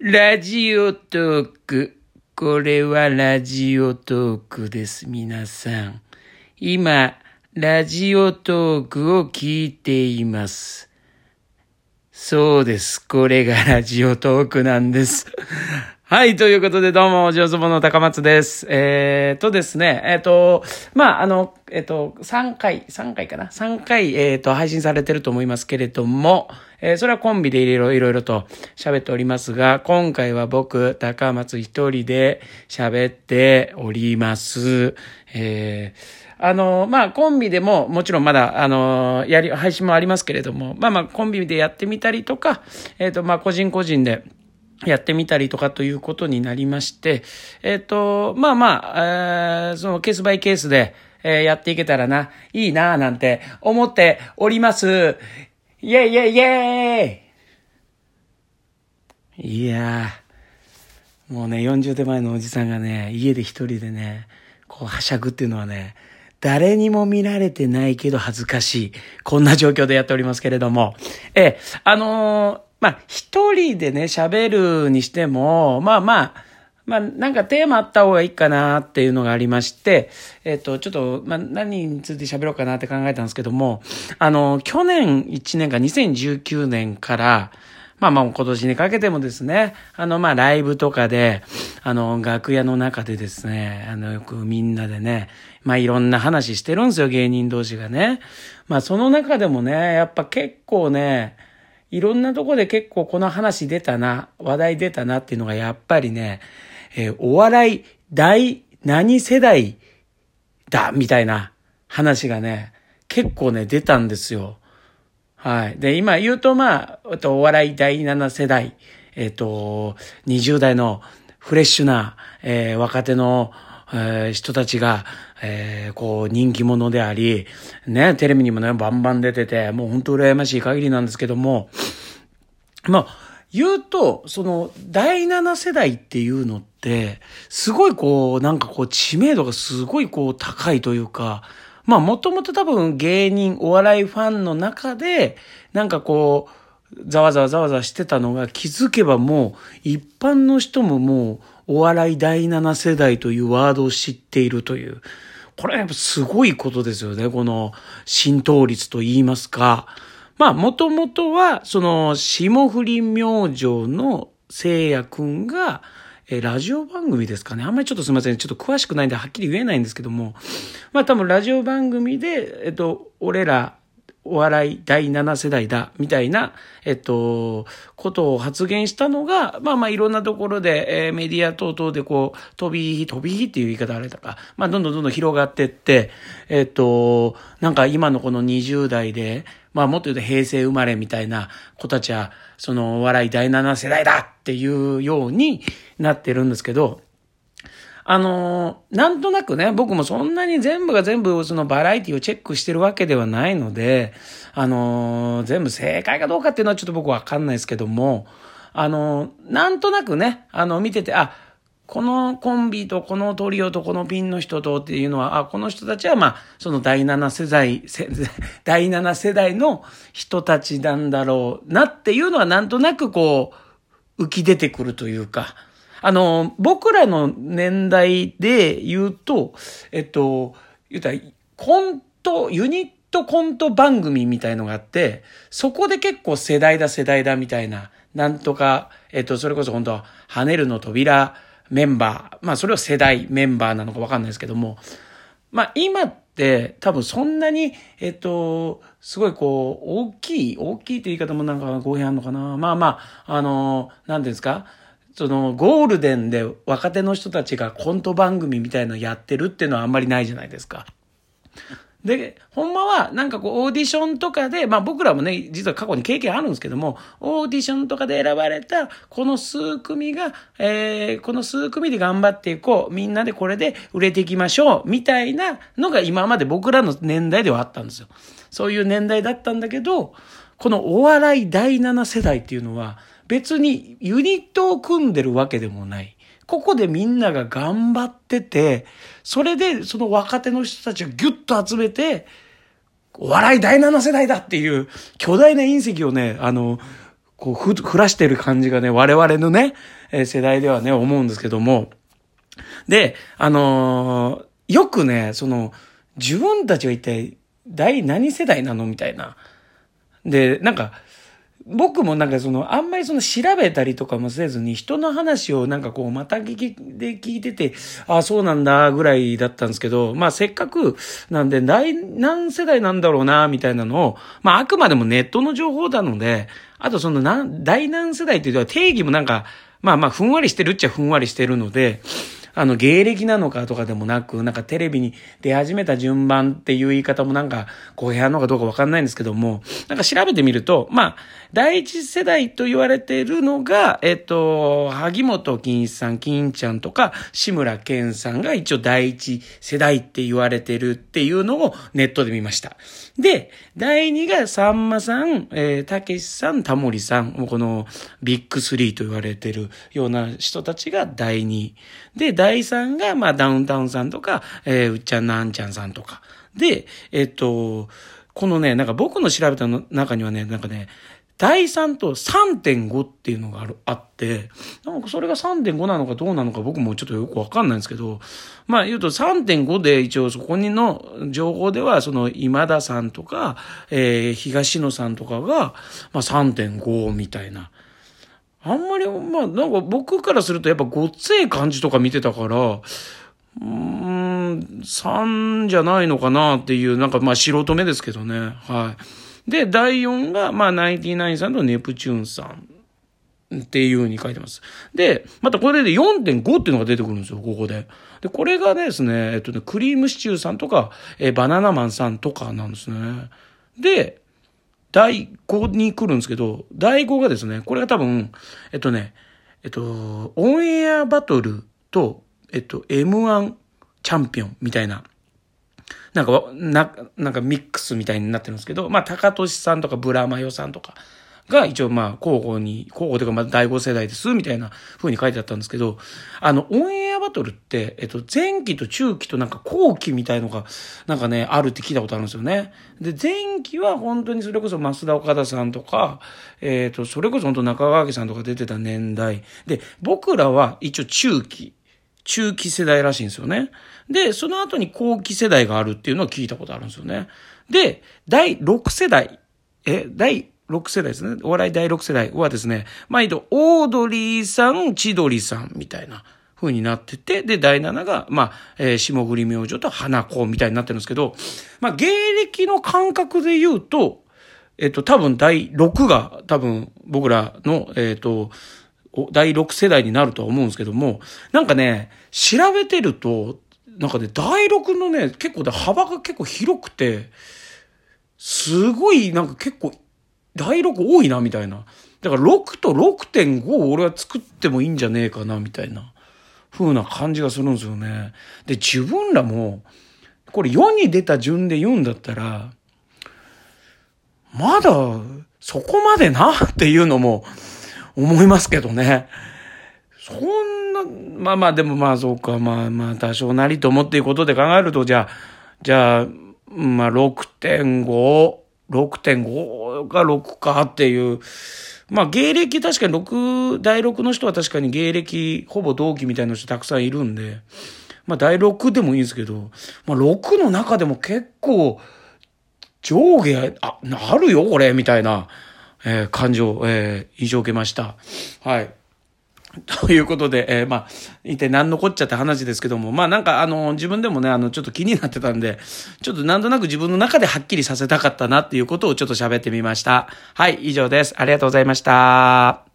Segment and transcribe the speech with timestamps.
[0.00, 1.98] ラジオトーク。
[2.36, 6.00] これはラジオトークです、皆さん。
[6.56, 7.14] 今、
[7.52, 10.88] ラジオトークを聞いています。
[12.12, 13.04] そうです。
[13.04, 15.26] これがラジオトークなんです。
[16.06, 16.36] はい。
[16.36, 18.68] ということで、どうも、お上手の高松です。
[18.70, 20.62] えー、とですね、えっ、と、
[20.94, 26.48] まあ、あの、えっ、と、3回、3回かな ?3 回、えっ、と、配信されてると思いますけれども、
[26.80, 34.94] えーそれはコンビでいろいろ、と喋っておりますが、今回は僕、高松一人で喋っております。
[35.34, 42.62] えーあの、まあ、コンビでも、もちろんまだ、あの、やり、配信もありますけれども、まあまあ、コンビでやってみたりとか、
[43.00, 44.22] えっ、と、まあ、個人個人で、
[44.86, 47.24] やってみたりとかということになりまして、
[47.64, 55.16] えっ、と、まあまあ、えーそのケースバイケースで、えーやっていけたらな、いいななんて思っております。
[55.80, 57.20] イェイイェイイェ
[59.38, 64.26] イいやー、もうね、40手前のおじさんがね、家で一人でね、
[64.66, 65.94] こう、はしゃぐっていうのはね、
[66.40, 68.92] 誰にも見られてないけど恥ずかしい。
[69.22, 70.96] こんな状況でやっておりますけれども。
[71.34, 76.44] ええ、あのーまあ、一人でね、喋るにしても、まあまあ、
[76.88, 80.08] まあ、なんかテーマあった方がいいかなっていうのがありまして、
[80.42, 83.82] えっ、と、ちょっと、まあ、何について喋ろうかなって考えたんですけども、
[84.18, 87.52] あの、去年1年か2019年から、
[88.00, 91.42] まあまあ今年にかけてもですね、あのまあライブとかで、
[91.82, 95.28] あの楽屋の中でですね、あのよくみんなでね、
[95.64, 98.20] まあいろんな話してるんですよ、芸人同士がね。
[98.68, 101.36] まあその中でもね、やっぱ結構ね、
[101.90, 106.40] いろんなとこで結構この話出たな、話題出たなっていうのがやっぱりね、
[106.96, 109.76] えーお笑い大何世代
[110.70, 111.52] だ、みたいな
[111.88, 112.72] 話がね、
[113.08, 114.58] 結構ね、出たんですよ。
[115.36, 115.78] はい。
[115.78, 118.76] で、今言うと、まあ、お笑い第7世代、
[119.14, 121.00] えっ、と、20代の
[121.38, 123.52] フレッシュな、えー若手の、
[123.92, 125.04] えー人たちが、
[125.42, 127.46] えーこう、人気者であり、
[127.86, 131.70] ね、テレビにもね、バンバン出てて、もう本当羨ましい限りなんですけども、
[132.84, 141.42] まあ、言うと、その、第7世代っていうのって、すごいこう、なんかこう、知名度がすごいこう、高いというか、
[141.84, 145.36] まあ、もともと多分芸人、お笑いファンの中で、
[145.72, 146.58] なんかこう、
[147.06, 155.00] ざわざわざわざわしてたのが気づけばもう、一般の人ももう、お笑い第7世代というワードを知っているという、
[155.56, 157.28] これはやっぱすごいことですよね。
[157.28, 157.72] この
[158.04, 159.86] 浸透率と言いますか。
[160.38, 165.82] まあ、もともとは、その、霜降り明星の聖夜くんが、
[166.30, 167.64] えラジオ番組ですかね。
[167.64, 168.36] あんまりちょっとすみません。
[168.36, 170.34] ちょっと詳しくないんではっきり言えないんですけども。
[170.92, 173.78] まあ多分ラジオ番組で、えっと、俺ら、
[174.24, 176.52] お笑い第7世代だ、みたいな、
[176.84, 177.66] えっと、
[177.96, 186.10] ことを発言したのが、まあまあいろんなところで、えーメディア等々でこう、飛び火、飛び火っていう言い方あれだか、まあどんどんどんどん広がってって、
[186.50, 189.46] えっと、なんか今のこの20代で、
[189.78, 195.62] まあもっと言うと平成生まれみたいな子たちは、そのお笑い第7世代だっていうように
[196.00, 197.00] なってるんですけど、
[198.02, 204.14] あのなんとなくね、僕もそんなに全部が全部そのバラエティをチェックしてるわけではないので、
[204.52, 208.26] あの全部正解かどうかっていうのはちょっと僕わかんないですけども、
[208.72, 211.32] あのなんとなくね、あの、見てて、あ、
[211.88, 217.82] このコンビとこのトリオとこのピンの人とっていうのは、あ、この人たちはまあ、その第7世代、
[218.64, 219.82] 第7世代の
[220.12, 223.54] 人たちなんだろうなっていうのはなんとなくこ
[224.18, 225.54] う、浮き出てくるというか、
[226.02, 229.54] あの、僕らの年代で言うと、
[229.90, 230.54] えっと、
[230.90, 231.18] 言ったら、
[231.56, 244.78] コント、ユニットコント番組みたいのがあって、そこで結構世代だ世代だみたいな、なんとか、えっと、それこそ本当跳ねるの扉メンバー、まあそれは世代メンバーなのかわかんないですけども、
[245.50, 252.56] まあ今って多分そんなに、えっと、すごいこう、大きい、大きいって言い方もなんか語弊あるのかな。
[252.56, 254.66] まあまあ、あの、なんですか？
[255.14, 260.86] そのゴールデンで若手の人たちがコント番組みたいなのやってるっていうのはあんまりないじゃないですか。
[262.04, 278.06] で、ほんまは、なんかこう、オーディションとかで、まあ僕らもね、実は過去に経験あるんですけども、オーディションとかで選ばれた、この数組が、えー、この数組で頑張っていこう、みんなでこれで売れていきましょう、みたいなのが今まで僕らの年代ではあったんですよ。
[278.50, 280.14] そういう年代だったんだけど、
[280.56, 286.16] このお笑い第7世代っていうのは、別にユニットを組んでるわけでもない。
[286.48, 288.86] ここでみんなが頑張ってて、
[289.22, 292.26] それでその若手の人たちをギュッと集めて、
[293.12, 296.78] お笑い第7世代だっていう巨大な隕石をね、あの、
[297.36, 299.74] こう、ふ、ふらしてる感じがね、我々のね、
[300.10, 301.90] えー、世代ではね、思うんですけども。
[302.88, 305.74] で、あのー、よくね、その、
[306.16, 307.36] 自分たちは一体、
[307.68, 308.86] 第何世代なの？
[308.86, 309.36] みたいな。
[310.24, 310.92] で、なんか、
[311.70, 317.74] 僕もなんかその、あんまりその調べたりとかもせずに、人の話をなんかこう、また聞きで聞いてて、
[318.06, 320.96] ああ、そうなんだ、ぐらいだったんですけど、まあせっかく
[321.30, 326.48] なんで、何世代なんだろうな、みたいなのを、まああくまでもネットの情報なので、
[326.78, 329.44] あとその、な、第何世代っていうのは定義もなんか、
[329.82, 332.00] まあまあ、ふんわりしてるっちゃふんわりしてるので、
[332.54, 337.66] あの、芸歴なのかとかでもなく、なんかテレビに出始めた順番っていう言い方もなんか、
[337.96, 341.16] こうやるのかどうかわかんないんですけども、なんか調べてみると、まあ、
[341.52, 352.76] 第一世代と言われているのが、えっと、萩本欽一さん、金ちゃんとか、志村けんさんが一応第一世代って言われてるっていうのをネットで見ました。
[353.18, 357.86] で、第二がさんまさん、えー、たけしさん、タモリさん、この
[358.22, 361.74] ビッグスリーと言われてるような人たちが第二。
[362.16, 366.22] で、第三が、まあ、ダウンタウンさんとか、えー、うっちゃんなんちゃんさんとか。
[366.56, 367.88] で、えっと、
[368.32, 370.86] このね、なんか僕の調べたの中にはね、なんかね、
[371.36, 374.50] 第3と3.5っていうのがある、あって、
[374.84, 378.20] なんかそれが3.5なのかどうなのか僕もちょっとよくわかんないんですけど、
[378.68, 383.56] まあ言うと3.5で一応そこにの情報では、その今田さんとか、
[383.90, 385.74] えー、東野さんとかが、
[386.12, 387.72] まあ3.5みたいな。
[388.62, 398.54] あんまり、まあなんか僕からするとやっぱごっつい感じとか見てたから、うーん、3じゃないのかなっていう、なんかまあ素人目ですけどね。
[398.66, 399.50] はい。
[399.50, 402.68] で、第4が、まあ、ナインティナインさんとネプチューンさん
[403.62, 404.60] っていう風に書いてます。
[404.94, 407.86] で、またこれで4.5っていうのが出てくるんですよ、ここで。
[408.20, 413.30] で、これがですね、えっとね、クリームシチューさんとか、え、バナナマンさんとかなんですね。
[413.80, 414.20] で、
[414.92, 418.32] 第5に来るんですけど、第5がですね、これが多分、
[418.72, 419.14] えっとね、
[419.62, 423.54] えっと、オンエアバトルと、えっと、M1
[424.02, 425.04] チャンピオンみたいな
[426.14, 430.94] なんか、な、なんかミックスみたいになってるんですけど、まあ、高俊さんとかブラマヨさんとか
[431.48, 435.98] が一応まあ、交互に、交互というかまあ、第5世代です、みたいな風に書いてあったんですけど、
[436.40, 440.64] あの、オンエアバトルって、えっと、前期と中期となんか後期みたいのが、
[441.06, 442.72] なんかね、あるって聞いたことあるんですよね。
[443.00, 446.20] で、前期は本当にそれこそ増田岡田さんとか、
[446.60, 449.42] えっ、と、それこそ本当中川家さんとか出てた年代。
[449.66, 451.72] で、僕らは一応中期。
[452.24, 453.70] 中期世代らしいんですよね。
[454.10, 457.26] で、その後に後期世代があるっていうのは聞いたことあるんですよね。
[457.70, 459.40] で、第6世代、
[459.86, 461.40] え、第6世代ですね。
[461.42, 466.24] お笑い第6世代はですね、毎度、オードリーさん、千鳥さんみたいな
[466.56, 471.34] 風になってて、で、第7が、まあ、えー、霜降り明星と花子みたいになってるんですけど、
[471.80, 474.24] まあ、芸歴の感覚で言うと、
[474.76, 478.50] えっと、多分第6が、多分僕らの、えっと、
[479.32, 481.20] 第6世代になるとは思うんですけども、
[481.52, 483.58] なんかね、調べてると、
[483.98, 487.30] なんかね、第6のね、結構幅が結構広くて、
[488.36, 489.92] すごいなんか結構、
[490.58, 491.84] 第6多いな、みたいな。
[492.20, 496.12] だから6と6.5を俺は作ってもいいんじゃねえかな、みたいな、
[496.70, 498.32] 風な感じがするんですよね。
[498.66, 499.82] で、自分らも、
[500.52, 502.70] これ世に出た順で言うんだったら、
[504.52, 504.90] まだ、
[505.60, 507.44] そこまでなっていうのも、
[508.16, 509.28] 思いますけどね。
[510.18, 511.04] そんな、
[511.38, 515.34] まあまあでもまあそうか、まあまあ多少なりと思っていうことで考えると、じゃあ、
[515.82, 516.26] じゃあ、
[516.70, 521.40] まあ6.5、6.5が6かっていう、
[522.08, 527.60] まあ芸歴確かに6、第6の人は確かに芸歴ほぼ同期みたいな人たくさんいるんで、
[528.26, 529.70] まあ第6でもいいんですけど、
[530.06, 532.00] まあ6の中でも結構
[533.02, 535.48] 上下、あ、なるよこれ、みたいな。
[536.04, 538.16] えー、感情、えー、印象を受けました。
[538.62, 538.94] はい。
[539.86, 541.06] ということで、えー、まあ、
[541.44, 545.78] 一体何のこっちゃって話ですけども、まあなんかあの、自分でもね、あの、ちょっと気になってたんで、
[546.22, 550.28] ちょっとなんとなく自分の中ではっきりさせたかったなっていうことをちょっと喋ってみました。
[550.54, 551.34] はい、以上です。
[551.36, 552.87] ありがとうございました。